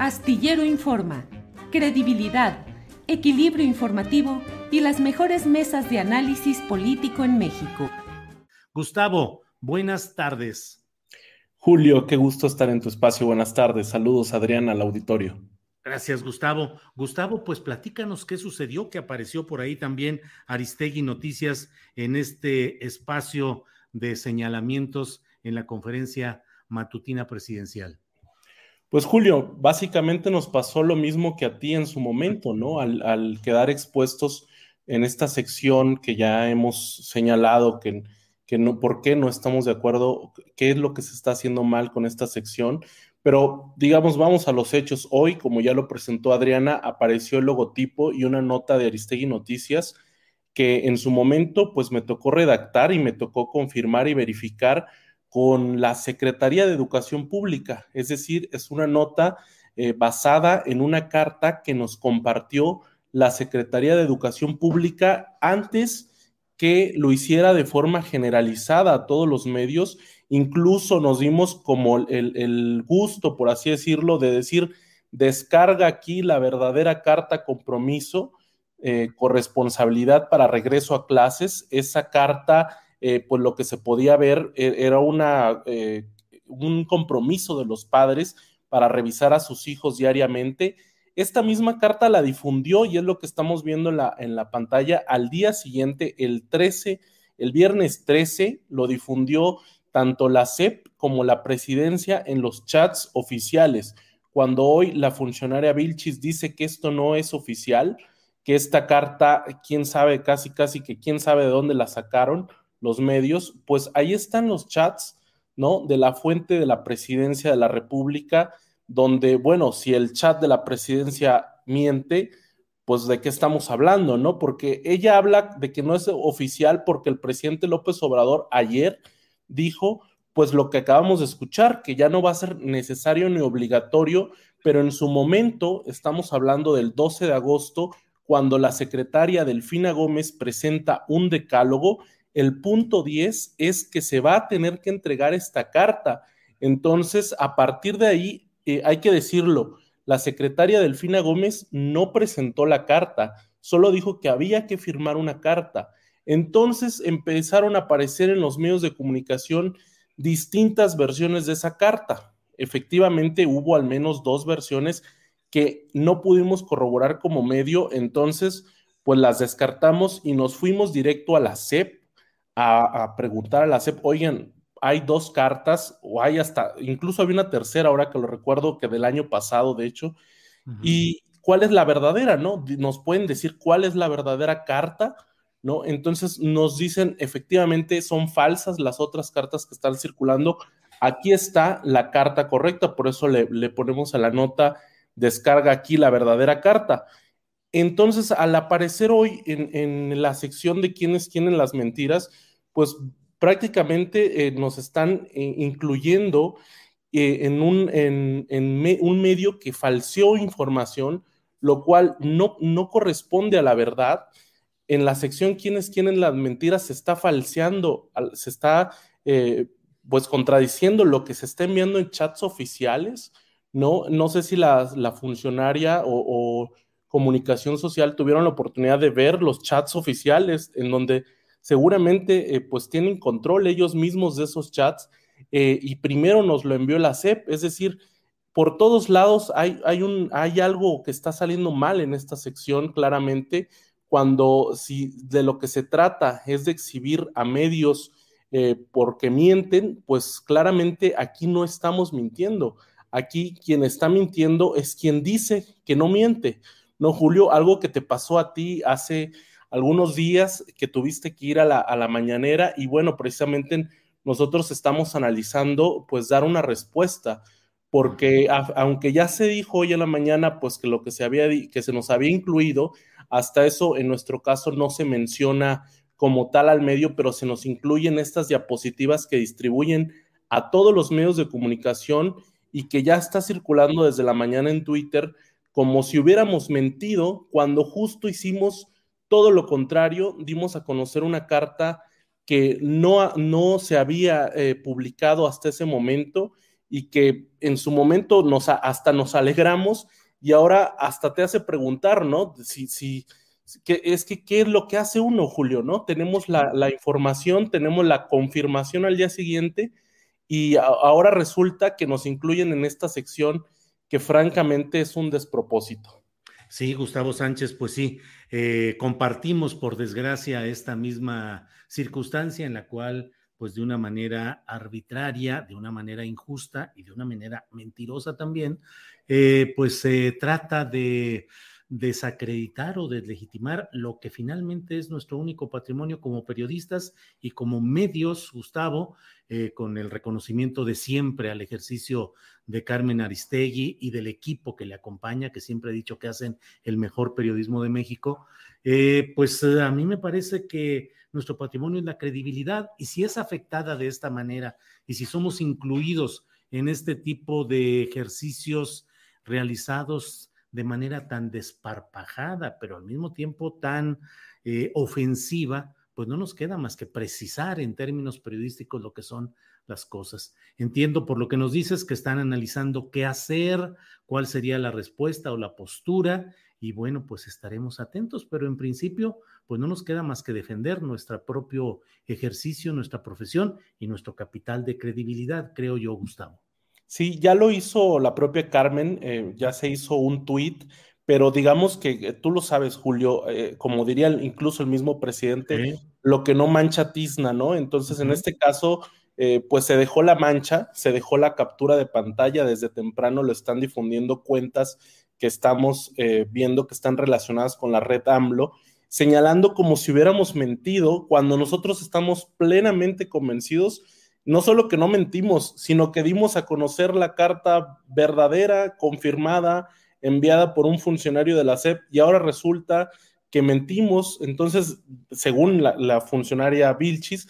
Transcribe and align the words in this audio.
Astillero 0.00 0.64
Informa, 0.64 1.28
credibilidad, 1.70 2.66
equilibrio 3.06 3.66
informativo 3.66 4.42
y 4.70 4.80
las 4.80 4.98
mejores 4.98 5.44
mesas 5.44 5.90
de 5.90 5.98
análisis 5.98 6.58
político 6.62 7.22
en 7.22 7.36
México. 7.36 7.90
Gustavo, 8.72 9.42
buenas 9.60 10.14
tardes. 10.14 10.88
Julio, 11.58 12.06
qué 12.06 12.16
gusto 12.16 12.46
estar 12.46 12.70
en 12.70 12.80
tu 12.80 12.88
espacio. 12.88 13.26
Buenas 13.26 13.52
tardes. 13.52 13.88
Saludos, 13.88 14.32
Adrián, 14.32 14.70
al 14.70 14.80
auditorio. 14.80 15.38
Gracias, 15.84 16.22
Gustavo. 16.22 16.80
Gustavo, 16.96 17.44
pues 17.44 17.60
platícanos 17.60 18.24
qué 18.24 18.38
sucedió, 18.38 18.88
que 18.88 18.96
apareció 18.96 19.46
por 19.46 19.60
ahí 19.60 19.76
también 19.76 20.22
Aristegui 20.46 21.02
Noticias 21.02 21.70
en 21.94 22.16
este 22.16 22.86
espacio 22.86 23.64
de 23.92 24.16
señalamientos 24.16 25.22
en 25.42 25.54
la 25.54 25.66
conferencia 25.66 26.42
matutina 26.68 27.26
presidencial. 27.26 28.00
Pues 28.90 29.04
Julio, 29.04 29.54
básicamente 29.58 30.32
nos 30.32 30.48
pasó 30.48 30.82
lo 30.82 30.96
mismo 30.96 31.36
que 31.36 31.44
a 31.44 31.60
ti 31.60 31.74
en 31.74 31.86
su 31.86 32.00
momento, 32.00 32.54
¿no? 32.54 32.80
Al, 32.80 33.40
quedar 33.40 33.70
expuestos 33.70 34.48
en 34.88 35.04
esta 35.04 35.28
sección 35.28 35.96
que 35.98 36.16
ya 36.16 36.50
hemos 36.50 37.08
señalado 37.08 37.78
que, 37.78 38.02
que 38.46 38.58
no, 38.58 38.80
por 38.80 39.00
qué 39.00 39.14
no 39.14 39.28
estamos 39.28 39.64
de 39.64 39.70
acuerdo, 39.70 40.32
qué 40.56 40.70
es 40.70 40.76
lo 40.76 40.92
que 40.92 41.02
se 41.02 41.14
está 41.14 41.30
haciendo 41.30 41.62
mal 41.62 41.92
con 41.92 42.04
esta 42.04 42.26
sección. 42.26 42.80
Pero 43.22 43.74
digamos, 43.76 44.18
vamos 44.18 44.48
a 44.48 44.52
los 44.52 44.74
hechos. 44.74 45.06
Hoy, 45.12 45.36
como 45.36 45.60
ya 45.60 45.72
lo 45.72 45.86
presentó 45.86 46.32
Adriana, 46.32 46.74
apareció 46.74 47.38
el 47.38 47.44
logotipo 47.44 48.12
y 48.12 48.24
una 48.24 48.42
nota 48.42 48.76
de 48.76 48.86
Aristegui 48.86 49.26
Noticias 49.26 49.94
que 50.52 50.88
en 50.88 50.98
su 50.98 51.12
momento 51.12 51.72
pues 51.74 51.92
me 51.92 52.02
tocó 52.02 52.32
redactar 52.32 52.92
y 52.92 52.98
me 52.98 53.12
tocó 53.12 53.50
confirmar 53.50 54.08
y 54.08 54.14
verificar 54.14 54.86
con 55.30 55.80
la 55.80 55.94
Secretaría 55.94 56.66
de 56.66 56.74
Educación 56.74 57.28
Pública. 57.28 57.86
Es 57.94 58.08
decir, 58.08 58.50
es 58.52 58.70
una 58.70 58.86
nota 58.86 59.38
eh, 59.76 59.94
basada 59.96 60.62
en 60.66 60.80
una 60.82 61.08
carta 61.08 61.62
que 61.62 61.72
nos 61.72 61.96
compartió 61.96 62.80
la 63.12 63.30
Secretaría 63.30 63.96
de 63.96 64.02
Educación 64.02 64.58
Pública 64.58 65.38
antes 65.40 66.10
que 66.56 66.92
lo 66.96 67.12
hiciera 67.12 67.54
de 67.54 67.64
forma 67.64 68.02
generalizada 68.02 68.92
a 68.92 69.06
todos 69.06 69.26
los 69.26 69.46
medios. 69.46 69.98
Incluso 70.28 71.00
nos 71.00 71.20
dimos 71.20 71.54
como 71.54 72.06
el, 72.08 72.82
gusto, 72.86 73.36
por 73.36 73.48
así 73.48 73.70
decirlo, 73.70 74.18
de 74.18 74.32
decir, 74.32 74.72
descarga 75.12 75.86
aquí 75.86 76.22
la 76.22 76.38
verdadera 76.38 77.02
carta 77.02 77.44
compromiso, 77.44 78.32
eh, 78.82 79.08
corresponsabilidad 79.16 80.28
para 80.28 80.48
regreso 80.48 80.94
a 80.94 81.06
clases. 81.06 81.66
Esa 81.70 82.10
carta 82.10 82.76
eh, 83.00 83.24
pues 83.26 83.40
lo 83.40 83.54
que 83.54 83.64
se 83.64 83.78
podía 83.78 84.16
ver 84.16 84.52
eh, 84.56 84.74
era 84.78 84.98
una, 84.98 85.62
eh, 85.66 86.06
un 86.46 86.84
compromiso 86.84 87.58
de 87.58 87.64
los 87.64 87.84
padres 87.84 88.36
para 88.68 88.88
revisar 88.88 89.32
a 89.32 89.40
sus 89.40 89.68
hijos 89.68 89.96
diariamente. 89.96 90.76
Esta 91.16 91.42
misma 91.42 91.78
carta 91.78 92.08
la 92.08 92.22
difundió 92.22 92.84
y 92.84 92.98
es 92.98 93.02
lo 93.02 93.18
que 93.18 93.26
estamos 93.26 93.64
viendo 93.64 93.90
en 93.90 93.96
la, 93.96 94.14
en 94.18 94.36
la 94.36 94.50
pantalla. 94.50 95.02
Al 95.08 95.30
día 95.30 95.52
siguiente, 95.52 96.14
el 96.18 96.48
13, 96.48 97.00
el 97.38 97.52
viernes 97.52 98.04
13, 98.04 98.62
lo 98.68 98.86
difundió 98.86 99.58
tanto 99.92 100.28
la 100.28 100.46
CEP 100.46 100.86
como 100.96 101.24
la 101.24 101.42
presidencia 101.42 102.22
en 102.24 102.42
los 102.42 102.64
chats 102.66 103.10
oficiales. 103.14 103.94
Cuando 104.30 104.64
hoy 104.64 104.92
la 104.92 105.10
funcionaria 105.10 105.72
Vilchis 105.72 106.20
dice 106.20 106.54
que 106.54 106.64
esto 106.64 106.90
no 106.90 107.16
es 107.16 107.34
oficial, 107.34 107.96
que 108.44 108.54
esta 108.54 108.86
carta, 108.86 109.44
quién 109.66 109.84
sabe, 109.84 110.22
casi, 110.22 110.50
casi 110.50 110.80
que 110.80 110.98
quién 110.98 111.18
sabe 111.18 111.44
de 111.44 111.50
dónde 111.50 111.74
la 111.74 111.86
sacaron, 111.86 112.48
los 112.80 113.00
medios, 113.00 113.54
pues 113.66 113.90
ahí 113.94 114.14
están 114.14 114.48
los 114.48 114.68
chats, 114.68 115.18
¿no? 115.56 115.86
De 115.86 115.96
la 115.96 116.14
fuente 116.14 116.58
de 116.58 116.66
la 116.66 116.84
presidencia 116.84 117.50
de 117.50 117.56
la 117.56 117.68
República, 117.68 118.54
donde, 118.86 119.36
bueno, 119.36 119.72
si 119.72 119.94
el 119.94 120.12
chat 120.12 120.40
de 120.40 120.48
la 120.48 120.64
presidencia 120.64 121.46
miente, 121.66 122.30
pues 122.84 123.06
de 123.06 123.20
qué 123.20 123.28
estamos 123.28 123.70
hablando, 123.70 124.16
¿no? 124.16 124.38
Porque 124.38 124.82
ella 124.84 125.16
habla 125.16 125.56
de 125.58 125.72
que 125.72 125.82
no 125.82 125.94
es 125.94 126.08
oficial 126.12 126.82
porque 126.84 127.10
el 127.10 127.20
presidente 127.20 127.68
López 127.68 128.02
Obrador 128.02 128.48
ayer 128.50 128.98
dijo, 129.46 130.02
pues 130.32 130.54
lo 130.54 130.70
que 130.70 130.78
acabamos 130.78 131.20
de 131.20 131.26
escuchar, 131.26 131.82
que 131.82 131.94
ya 131.94 132.08
no 132.08 132.22
va 132.22 132.30
a 132.30 132.34
ser 132.34 132.56
necesario 132.56 133.28
ni 133.28 133.40
obligatorio, 133.40 134.30
pero 134.62 134.80
en 134.80 134.92
su 134.92 135.08
momento, 135.08 135.82
estamos 135.86 136.32
hablando 136.32 136.74
del 136.74 136.94
12 136.94 137.26
de 137.26 137.32
agosto, 137.32 137.90
cuando 138.24 138.58
la 138.58 138.72
secretaria 138.72 139.44
Delfina 139.44 139.92
Gómez 139.92 140.32
presenta 140.32 141.04
un 141.08 141.30
decálogo 141.30 141.98
el 142.34 142.60
punto 142.60 143.02
10 143.02 143.54
es 143.58 143.84
que 143.84 144.02
se 144.02 144.20
va 144.20 144.36
a 144.36 144.48
tener 144.48 144.80
que 144.80 144.90
entregar 144.90 145.34
esta 145.34 145.70
carta. 145.70 146.22
Entonces, 146.60 147.34
a 147.38 147.56
partir 147.56 147.98
de 147.98 148.06
ahí, 148.06 148.50
eh, 148.66 148.82
hay 148.84 148.98
que 148.98 149.10
decirlo, 149.10 149.76
la 150.04 150.18
secretaria 150.18 150.80
Delfina 150.80 151.20
Gómez 151.20 151.68
no 151.70 152.12
presentó 152.12 152.66
la 152.66 152.84
carta, 152.84 153.34
solo 153.60 153.92
dijo 153.92 154.20
que 154.20 154.28
había 154.28 154.66
que 154.66 154.78
firmar 154.78 155.16
una 155.16 155.40
carta. 155.40 155.90
Entonces 156.26 157.02
empezaron 157.04 157.76
a 157.76 157.80
aparecer 157.80 158.30
en 158.30 158.40
los 158.40 158.58
medios 158.58 158.82
de 158.82 158.94
comunicación 158.94 159.76
distintas 160.16 160.96
versiones 160.96 161.46
de 161.46 161.54
esa 161.54 161.76
carta. 161.76 162.34
Efectivamente, 162.58 163.46
hubo 163.46 163.74
al 163.74 163.84
menos 163.84 164.22
dos 164.22 164.44
versiones 164.44 165.02
que 165.50 165.88
no 165.94 166.20
pudimos 166.20 166.62
corroborar 166.62 167.18
como 167.18 167.42
medio, 167.42 167.90
entonces, 167.92 168.66
pues 169.02 169.18
las 169.18 169.38
descartamos 169.38 170.20
y 170.22 170.34
nos 170.34 170.56
fuimos 170.56 170.92
directo 170.92 171.36
a 171.36 171.40
la 171.40 171.56
CEP, 171.56 171.99
a, 172.60 173.16
preguntar 173.16 173.62
a 173.62 173.66
la 173.66 173.80
CEP, 173.80 173.98
oigan, 174.02 174.52
hay 174.82 175.00
dos 175.00 175.30
cartas, 175.30 175.98
o 176.02 176.22
hay 176.22 176.38
hasta, 176.38 176.74
incluso 176.78 177.22
había 177.22 177.34
una 177.34 177.50
tercera, 177.50 177.88
ahora 177.88 178.10
que 178.10 178.18
lo 178.18 178.26
recuerdo, 178.26 178.78
que 178.78 178.88
del 178.88 179.04
año 179.04 179.28
pasado, 179.28 179.74
de 179.74 179.86
hecho, 179.86 180.14
y 180.82 181.22
cuál 181.40 181.62
es 181.62 181.70
la 181.70 181.84
verdadera, 181.84 182.36
¿no? 182.36 182.64
Nos 182.78 183.02
pueden 183.02 183.26
decir 183.26 183.58
cuál 183.58 183.84
es 183.84 183.94
la 183.96 184.08
verdadera 184.08 184.64
carta, 184.64 185.16
¿no? 185.62 185.84
Entonces 185.84 186.38
nos 186.38 186.78
dicen, 186.78 187.16
efectivamente, 187.18 188.02
son 188.02 188.28
falsas 188.28 188.78
las 188.78 189.00
otras 189.00 189.30
cartas 189.30 189.66
que 189.66 189.74
están 189.74 189.96
circulando. 189.96 190.58
Aquí 191.00 191.32
está 191.32 191.80
la 191.82 192.10
carta 192.10 192.48
correcta, 192.48 192.94
por 192.94 193.08
eso 193.08 193.26
le, 193.26 193.70
ponemos 193.70 194.14
a 194.14 194.18
la 194.18 194.30
nota, 194.30 194.76
descarga 195.14 195.72
aquí 195.72 195.96
la 195.96 196.10
verdadera 196.10 196.60
carta. 196.60 197.06
Entonces, 197.72 198.32
al 198.32 198.54
aparecer 198.54 199.10
hoy 199.10 199.42
en, 199.46 199.70
en 199.74 200.22
la 200.22 200.34
sección 200.34 200.80
de 200.82 200.92
quiénes 200.92 201.30
tienen 201.30 201.56
las 201.56 201.74
mentiras, 201.74 202.30
pues 202.72 202.96
prácticamente 203.40 204.46
eh, 204.46 204.52
nos 204.52 204.78
están 204.78 205.26
eh, 205.32 205.54
incluyendo 205.56 206.56
eh, 207.10 207.40
en, 207.42 207.62
un, 207.62 207.88
en, 207.92 208.46
un, 209.00 209.22
medio 209.22 209.58
que 209.58 209.72
falseó 209.72 210.36
información, 210.36 211.24
lo 211.58 211.82
cual 211.82 212.16
no, 212.20 212.56
no 212.60 212.88
corresponde 212.88 213.58
a 213.58 213.62
la 213.62 213.74
verdad. 213.74 214.26
En 214.86 215.04
la 215.04 215.14
sección 215.14 215.54
¿Quiénes 215.54 215.90
tienen 215.90 216.20
las 216.20 216.34
mentiras? 216.34 216.84
se 216.84 216.92
está 216.92 217.16
falseando, 217.16 218.10
se 218.34 218.50
está 218.50 218.90
pues 220.08 220.26
contradiciendo 220.26 221.04
lo 221.04 221.24
que 221.24 221.34
se 221.34 221.46
está 221.46 221.64
enviando 221.64 221.98
en 221.98 222.10
chats 222.10 222.42
oficiales. 222.42 223.32
No, 223.72 224.04
no 224.08 224.28
sé 224.28 224.42
si 224.42 224.56
la, 224.56 224.90
la 224.96 225.12
funcionaria 225.12 226.02
o 226.04 226.70
comunicación 227.08 227.78
social 227.78 228.16
tuvieron 228.16 228.44
la 228.44 228.50
oportunidad 228.50 228.98
de 228.98 229.10
ver 229.10 229.42
los 229.42 229.62
chats 229.62 229.96
oficiales 229.96 230.72
en 230.74 230.90
donde 230.90 231.24
seguramente 231.60 232.54
eh, 232.54 232.60
pues 232.60 232.88
tienen 232.88 233.18
control 233.18 233.66
ellos 233.66 233.94
mismos 233.94 234.36
de 234.36 234.44
esos 234.44 234.70
chats 234.70 235.08
eh, 235.50 235.78
y 235.80 235.96
primero 235.96 236.42
nos 236.42 236.64
lo 236.64 236.74
envió 236.74 236.98
la 236.98 237.14
CEP, 237.14 237.48
es 237.48 237.60
decir, 237.60 237.98
por 238.52 238.76
todos 238.76 239.08
lados 239.08 239.52
hay, 239.54 239.80
hay, 239.84 240.02
un, 240.02 240.28
hay 240.32 240.60
algo 240.60 241.02
que 241.02 241.10
está 241.10 241.32
saliendo 241.32 241.70
mal 241.70 242.00
en 242.00 242.14
esta 242.14 242.36
sección, 242.36 242.92
claramente, 242.92 243.68
cuando 244.08 244.72
si 244.74 245.12
de 245.22 245.42
lo 245.44 245.58
que 245.58 245.68
se 245.68 245.84
trata 245.84 246.42
es 246.44 246.64
de 246.64 246.72
exhibir 246.72 247.28
a 247.34 247.44
medios 247.44 248.10
eh, 248.50 248.74
porque 248.90 249.30
mienten, 249.30 250.02
pues 250.04 250.40
claramente 250.40 251.14
aquí 251.16 251.46
no 251.46 251.62
estamos 251.62 252.12
mintiendo. 252.12 252.76
Aquí 253.12 253.54
quien 253.54 253.84
está 253.84 254.08
mintiendo 254.08 254.74
es 254.74 254.96
quien 254.96 255.22
dice 255.22 255.64
que 255.84 255.94
no 255.94 256.08
miente. 256.08 256.60
No, 256.98 257.12
Julio, 257.12 257.52
algo 257.52 257.78
que 257.78 257.88
te 257.88 258.02
pasó 258.02 258.38
a 258.38 258.52
ti 258.52 258.82
hace 258.84 259.32
algunos 259.70 260.14
días 260.14 260.64
que 260.76 260.88
tuviste 260.88 261.34
que 261.34 261.46
ir 261.46 261.60
a 261.60 261.64
la, 261.64 261.78
a 261.78 261.96
la 261.96 262.08
mañanera 262.08 262.74
y 262.76 262.86
bueno, 262.86 263.16
precisamente 263.16 263.88
nosotros 264.24 264.70
estamos 264.70 265.14
analizando 265.14 266.06
pues 266.08 266.28
dar 266.28 266.44
una 266.44 266.62
respuesta 266.62 267.42
porque 267.90 268.46
aunque 268.76 269.12
ya 269.12 269.26
se 269.26 269.48
dijo 269.48 269.78
hoy 269.78 269.92
en 269.92 269.98
la 269.98 270.06
mañana, 270.06 270.60
pues 270.60 270.78
que 270.78 270.86
lo 270.86 271.02
que 271.02 271.10
se 271.10 271.24
había 271.24 271.48
que 271.70 271.82
se 271.82 271.92
nos 271.92 272.10
había 272.10 272.30
incluido, 272.30 272.92
hasta 273.28 273.66
eso 273.66 273.96
en 273.96 274.06
nuestro 274.06 274.42
caso 274.42 274.70
no 274.70 274.90
se 274.90 275.04
menciona 275.04 275.84
como 276.14 276.50
tal 276.50 276.68
al 276.68 276.82
medio, 276.82 277.16
pero 277.16 277.32
se 277.32 277.46
nos 277.46 277.66
incluyen 277.66 278.18
estas 278.18 278.46
diapositivas 278.46 279.26
que 279.26 279.36
distribuyen 279.36 280.12
a 280.48 280.70
todos 280.70 280.94
los 280.94 281.10
medios 281.10 281.36
de 281.36 281.48
comunicación 281.48 282.36
y 282.70 282.88
que 282.88 283.02
ya 283.02 283.16
está 283.16 283.40
circulando 283.40 284.04
desde 284.04 284.22
la 284.22 284.34
mañana 284.34 284.70
en 284.70 284.84
Twitter 284.84 285.34
como 285.72 286.02
si 286.02 286.18
hubiéramos 286.18 286.70
mentido 286.70 287.48
cuando 287.50 287.84
justo 287.84 288.28
hicimos 288.28 288.88
todo 289.30 289.52
lo 289.52 289.64
contrario, 289.66 290.36
dimos 290.40 290.74
a 290.74 290.82
conocer 290.82 291.22
una 291.22 291.46
carta 291.46 292.02
que 292.44 292.78
no, 292.82 293.32
no 293.36 293.78
se 293.78 293.96
había 293.96 294.50
eh, 294.56 294.74
publicado 294.74 295.46
hasta 295.46 295.68
ese 295.68 295.84
momento 295.84 296.52
y 296.88 297.10
que 297.10 297.48
en 297.60 297.76
su 297.76 297.92
momento 297.92 298.42
nos, 298.42 298.68
hasta 298.68 299.12
nos 299.12 299.36
alegramos 299.36 300.08
y 300.40 300.50
ahora 300.50 300.96
hasta 300.98 301.32
te 301.32 301.42
hace 301.42 301.60
preguntar, 301.60 302.26
¿no? 302.26 302.54
Si, 302.64 302.88
si, 302.88 303.24
que, 303.84 304.00
es 304.02 304.24
que, 304.24 304.44
¿qué 304.44 304.62
es 304.62 304.68
lo 304.68 304.88
que 304.88 304.96
hace 304.96 305.20
uno, 305.20 305.46
Julio, 305.46 305.82
no? 305.84 306.04
Tenemos 306.04 306.48
la, 306.48 306.72
la 306.74 306.90
información, 306.90 307.70
tenemos 307.70 308.04
la 308.04 308.26
confirmación 308.26 309.04
al 309.04 309.16
día 309.16 309.30
siguiente 309.30 309.92
y 310.48 310.74
ahora 310.74 311.30
resulta 311.30 311.94
que 311.94 312.08
nos 312.08 312.26
incluyen 312.26 312.72
en 312.72 312.84
esta 312.84 313.08
sección 313.08 313.64
que 314.08 314.18
francamente 314.18 315.00
es 315.00 315.14
un 315.14 315.30
despropósito. 315.30 316.19
Sí, 316.70 316.94
Gustavo 316.94 317.32
Sánchez, 317.32 317.72
pues 317.72 317.94
sí, 317.94 318.20
eh, 318.48 318.94
compartimos 318.96 319.74
por 319.74 319.96
desgracia 319.96 320.64
esta 320.66 320.94
misma 320.94 321.66
circunstancia 321.88 322.64
en 322.64 322.74
la 322.74 322.86
cual 322.86 323.32
pues 323.56 323.74
de 323.74 323.82
una 323.82 323.98
manera 323.98 324.62
arbitraria, 324.68 325.66
de 325.68 325.74
una 325.74 325.90
manera 325.90 326.24
injusta 326.24 326.92
y 326.94 327.02
de 327.02 327.10
una 327.10 327.24
manera 327.24 327.66
mentirosa 327.72 328.36
también, 328.36 328.78
eh, 329.26 329.72
pues 329.74 329.98
se 329.98 330.30
trata 330.38 330.84
de 330.84 331.48
desacreditar 331.90 333.00
o 333.00 333.08
deslegitimar 333.08 333.88
lo 333.92 334.20
que 334.20 334.30
finalmente 334.30 334.96
es 334.96 335.10
nuestro 335.10 335.38
único 335.38 335.68
patrimonio 335.68 336.20
como 336.20 336.44
periodistas 336.44 337.14
y 337.40 337.50
como 337.50 337.80
medios, 337.80 338.52
Gustavo, 338.52 339.16
eh, 339.48 339.72
con 339.74 339.98
el 339.98 340.08
reconocimiento 340.08 340.84
de 340.84 340.94
siempre 340.94 341.50
al 341.50 341.60
ejercicio 341.60 342.32
de 342.64 342.84
Carmen 342.84 343.20
Aristegui 343.20 343.98
y 344.00 344.12
del 344.12 344.28
equipo 344.28 344.76
que 344.76 344.84
le 344.84 344.94
acompaña, 344.94 345.50
que 345.50 345.60
siempre 345.60 345.90
he 345.90 345.94
dicho 345.94 346.20
que 346.20 346.28
hacen 346.28 346.58
el 346.84 346.96
mejor 346.96 347.34
periodismo 347.34 347.82
de 347.82 347.88
México, 347.88 348.46
eh, 348.84 349.32
pues 349.34 349.64
a 349.64 349.90
mí 349.90 350.06
me 350.06 350.16
parece 350.16 350.68
que 350.68 351.10
nuestro 351.32 351.58
patrimonio 351.58 351.98
es 351.98 352.04
la 352.04 352.18
credibilidad 352.18 352.90
y 352.98 353.06
si 353.06 353.24
es 353.24 353.36
afectada 353.36 353.96
de 353.96 354.06
esta 354.06 354.30
manera 354.30 354.76
y 355.08 355.14
si 355.14 355.24
somos 355.24 355.60
incluidos 355.60 356.46
en 356.70 356.88
este 356.88 357.16
tipo 357.16 357.64
de 357.64 358.04
ejercicios 358.04 359.08
realizados 359.44 360.49
de 360.72 360.84
manera 360.84 361.28
tan 361.28 361.50
desparpajada, 361.50 362.78
pero 362.78 362.96
al 362.96 363.04
mismo 363.04 363.32
tiempo 363.32 363.74
tan 363.74 364.18
eh, 364.64 364.92
ofensiva, 364.94 365.94
pues 366.14 366.28
no 366.28 366.36
nos 366.36 366.54
queda 366.54 366.76
más 366.76 366.96
que 366.96 367.06
precisar 367.06 367.80
en 367.80 367.94
términos 367.94 368.40
periodísticos 368.40 369.00
lo 369.00 369.12
que 369.12 369.22
son 369.22 369.54
las 369.86 370.06
cosas. 370.06 370.54
Entiendo 370.78 371.26
por 371.26 371.38
lo 371.38 371.48
que 371.48 371.56
nos 371.56 371.72
dices 371.72 372.04
que 372.04 372.14
están 372.14 372.38
analizando 372.38 373.10
qué 373.10 373.26
hacer, 373.26 373.94
cuál 374.26 374.46
sería 374.46 374.78
la 374.78 374.90
respuesta 374.90 375.52
o 375.52 375.56
la 375.56 375.74
postura, 375.74 376.54
y 376.78 376.92
bueno, 376.92 377.26
pues 377.26 377.46
estaremos 377.46 378.00
atentos, 378.00 378.46
pero 378.46 378.66
en 378.66 378.76
principio, 378.76 379.40
pues 379.66 379.78
no 379.80 379.86
nos 379.86 380.02
queda 380.02 380.22
más 380.22 380.42
que 380.42 380.54
defender 380.54 381.02
nuestro 381.02 381.44
propio 381.44 382.00
ejercicio, 382.26 382.92
nuestra 382.92 383.22
profesión 383.22 383.78
y 383.98 384.08
nuestro 384.08 384.34
capital 384.34 384.84
de 384.84 384.96
credibilidad, 384.96 385.72
creo 385.74 385.98
yo, 385.98 386.14
Gustavo. 386.14 386.60
Sí, 387.12 387.40
ya 387.40 387.56
lo 387.56 387.72
hizo 387.72 388.20
la 388.20 388.36
propia 388.36 388.70
Carmen, 388.70 389.18
eh, 389.20 389.52
ya 389.56 389.72
se 389.72 389.88
hizo 389.88 390.14
un 390.14 390.44
tuit, 390.44 390.84
pero 391.24 391.50
digamos 391.50 391.96
que 391.96 392.10
eh, 392.10 392.32
tú 392.32 392.52
lo 392.52 392.62
sabes, 392.62 392.94
Julio, 392.94 393.48
eh, 393.48 393.74
como 393.78 394.04
diría 394.04 394.28
incluso 394.28 394.84
el 394.84 394.88
mismo 394.88 395.18
presidente, 395.18 395.98
lo 396.22 396.44
que 396.44 396.54
no 396.54 396.68
mancha 396.68 397.12
tizna, 397.12 397.52
¿no? 397.52 397.74
Entonces, 397.74 398.20
en 398.20 398.30
este 398.30 398.56
caso, 398.56 399.00
pues 399.70 399.86
se 399.86 399.96
dejó 399.96 400.22
la 400.22 400.34
mancha, 400.34 400.90
se 400.92 401.12
dejó 401.12 401.38
la 401.38 401.54
captura 401.54 401.96
de 401.96 402.04
pantalla, 402.06 402.64
desde 402.64 402.90
temprano 402.90 403.42
lo 403.42 403.52
están 403.52 403.80
difundiendo 403.80 404.42
cuentas 404.44 404.98
que 405.40 405.48
estamos 405.48 406.12
eh, 406.18 406.46
viendo 406.48 406.86
que 406.86 406.94
están 406.94 407.16
relacionadas 407.16 407.74
con 407.74 407.90
la 407.90 407.98
red 407.98 408.22
AMLO, 408.28 408.72
señalando 409.08 409.74
como 409.74 409.96
si 409.96 410.12
hubiéramos 410.12 410.54
mentido 410.54 411.26
cuando 411.26 411.56
nosotros 411.56 412.02
estamos 412.02 412.52
plenamente 412.58 413.28
convencidos, 413.28 414.02
no 414.44 414.62
solo 414.62 414.88
que 414.88 414.96
no 414.96 415.08
mentimos, 415.08 415.74
sino 415.76 416.12
que 416.12 416.22
dimos 416.22 416.56
a 416.56 416.66
conocer 416.66 417.14
la 417.14 417.34
carta 417.34 417.98
verdadera, 418.08 418.96
confirmada, 418.96 419.88
enviada 420.22 420.74
por 420.74 420.86
un 420.86 420.98
funcionario 420.98 421.56
de 421.56 421.64
la 421.64 421.76
SEP 421.76 422.00
y 422.10 422.18
ahora 422.18 422.38
resulta 422.38 423.10
que 423.50 423.62
mentimos. 423.62 424.38
Entonces, 424.40 425.00
según 425.30 425.82
la, 425.82 426.20
funcionaria 426.20 426.92
Vilchis, 426.92 427.48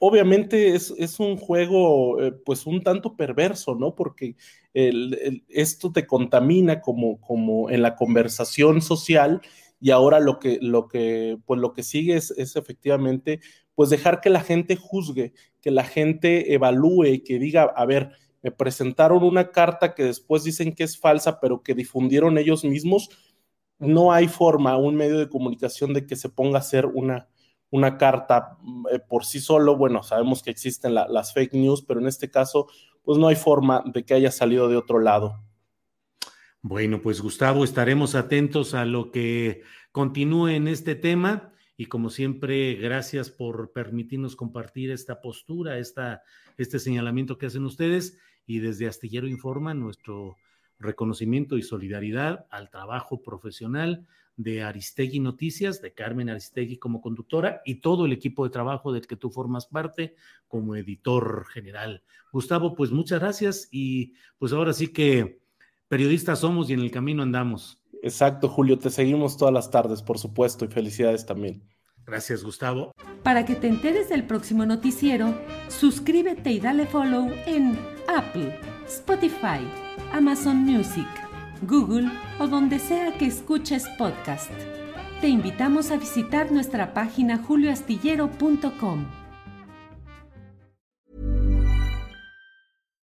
obviamente 0.00 0.74
es, 0.74 1.20
un 1.20 1.36
juego 1.36 2.20
eh, 2.20 2.32
pues 2.32 2.66
un 2.66 2.82
tanto 2.82 3.16
perverso, 3.16 3.74
¿no? 3.74 3.94
Porque 3.94 4.36
esto 4.72 5.92
te 5.92 6.06
contamina 6.06 6.80
como, 6.80 7.20
como 7.20 7.70
en 7.70 7.82
la 7.82 7.94
conversación 7.94 8.82
social 8.82 9.40
y 9.80 9.90
ahora 9.90 10.18
lo 10.18 10.38
que, 10.38 10.58
lo 10.60 10.88
que, 10.88 11.38
pues 11.44 11.60
lo 11.60 11.72
que 11.74 11.82
sigue 11.82 12.16
es, 12.16 12.32
efectivamente 12.56 13.40
pues 13.74 13.90
dejar 13.90 14.20
que 14.20 14.30
la 14.30 14.40
gente 14.40 14.76
juzgue, 14.76 15.32
que 15.64 15.70
la 15.70 15.84
gente 15.84 16.52
evalúe, 16.52 17.22
que 17.24 17.38
diga, 17.38 17.62
a 17.74 17.86
ver, 17.86 18.10
me 18.42 18.50
presentaron 18.50 19.22
una 19.24 19.50
carta 19.50 19.94
que 19.94 20.04
después 20.04 20.44
dicen 20.44 20.74
que 20.74 20.84
es 20.84 20.98
falsa, 20.98 21.40
pero 21.40 21.62
que 21.62 21.72
difundieron 21.72 22.36
ellos 22.36 22.64
mismos. 22.64 23.08
No 23.78 24.12
hay 24.12 24.28
forma, 24.28 24.76
un 24.76 24.94
medio 24.94 25.18
de 25.18 25.30
comunicación 25.30 25.94
de 25.94 26.06
que 26.06 26.16
se 26.16 26.28
ponga 26.28 26.58
a 26.58 26.60
hacer 26.60 26.84
una, 26.84 27.28
una 27.70 27.96
carta 27.96 28.58
eh, 28.92 28.98
por 28.98 29.24
sí 29.24 29.40
solo. 29.40 29.74
Bueno, 29.78 30.02
sabemos 30.02 30.42
que 30.42 30.50
existen 30.50 30.92
las 30.92 31.32
fake 31.32 31.54
news, 31.54 31.80
pero 31.80 31.98
en 31.98 32.08
este 32.08 32.30
caso, 32.30 32.66
pues 33.02 33.16
no 33.16 33.28
hay 33.28 33.36
forma 33.36 33.82
de 33.86 34.04
que 34.04 34.12
haya 34.12 34.30
salido 34.30 34.68
de 34.68 34.76
otro 34.76 34.98
lado. 35.00 35.42
Bueno, 36.60 37.00
pues 37.00 37.22
Gustavo, 37.22 37.64
estaremos 37.64 38.14
atentos 38.14 38.74
a 38.74 38.84
lo 38.84 39.10
que 39.10 39.62
continúe 39.92 40.48
en 40.48 40.68
este 40.68 40.94
tema 40.94 41.53
y 41.76 41.86
como 41.86 42.10
siempre, 42.10 42.74
gracias 42.74 43.30
por 43.30 43.72
permitirnos 43.72 44.36
compartir 44.36 44.90
esta 44.90 45.20
postura, 45.20 45.78
esta, 45.78 46.22
este 46.56 46.78
señalamiento 46.78 47.36
que 47.36 47.46
hacen 47.46 47.64
ustedes 47.64 48.18
y 48.46 48.60
desde 48.60 48.86
Astillero 48.86 49.26
Informa 49.26 49.74
nuestro 49.74 50.36
reconocimiento 50.78 51.56
y 51.56 51.62
solidaridad 51.62 52.46
al 52.50 52.70
trabajo 52.70 53.22
profesional 53.22 54.06
de 54.36 54.62
Aristegui 54.62 55.20
Noticias, 55.20 55.80
de 55.80 55.92
Carmen 55.92 56.28
Aristegui 56.28 56.78
como 56.78 57.00
conductora 57.00 57.62
y 57.64 57.76
todo 57.76 58.06
el 58.06 58.12
equipo 58.12 58.44
de 58.44 58.50
trabajo 58.50 58.92
del 58.92 59.06
que 59.06 59.16
tú 59.16 59.30
formas 59.30 59.66
parte 59.66 60.14
como 60.48 60.76
editor 60.76 61.46
general. 61.46 62.02
Gustavo, 62.32 62.74
pues 62.74 62.90
muchas 62.90 63.20
gracias 63.20 63.68
y 63.70 64.14
pues 64.38 64.52
ahora 64.52 64.72
sí 64.72 64.88
que 64.88 65.40
periodistas 65.88 66.40
somos 66.40 66.70
y 66.70 66.72
en 66.72 66.80
el 66.80 66.90
camino 66.90 67.22
andamos. 67.22 67.80
Exacto, 68.02 68.48
Julio, 68.48 68.78
te 68.78 68.90
seguimos 68.90 69.36
todas 69.36 69.54
las 69.54 69.70
tardes, 69.70 70.02
por 70.02 70.18
supuesto, 70.18 70.64
y 70.64 70.68
felicidades 70.68 71.26
también. 71.26 71.62
Gracias, 72.06 72.44
Gustavo. 72.44 72.92
Para 73.22 73.46
que 73.46 73.54
te 73.54 73.68
enteres 73.68 74.08
del 74.08 74.26
próximo 74.26 74.66
noticiero, 74.66 75.34
suscríbete 75.68 76.52
y 76.52 76.60
dale 76.60 76.86
follow 76.86 77.30
en 77.46 77.78
Apple, 78.08 78.58
Spotify, 78.86 79.66
Amazon 80.12 80.58
Music 80.58 81.08
Google 81.66 82.10
o 82.38 82.46
donde 82.46 82.78
sea 82.78 83.16
que 83.18 83.26
escuches 83.26 83.88
podcast. 83.98 84.50
Te 85.20 85.28
invitamos 85.28 85.90
a 85.90 85.96
visitar 85.96 86.52
nuestra 86.52 86.92
página 86.92 87.38
julioastillero.com. 87.38 89.23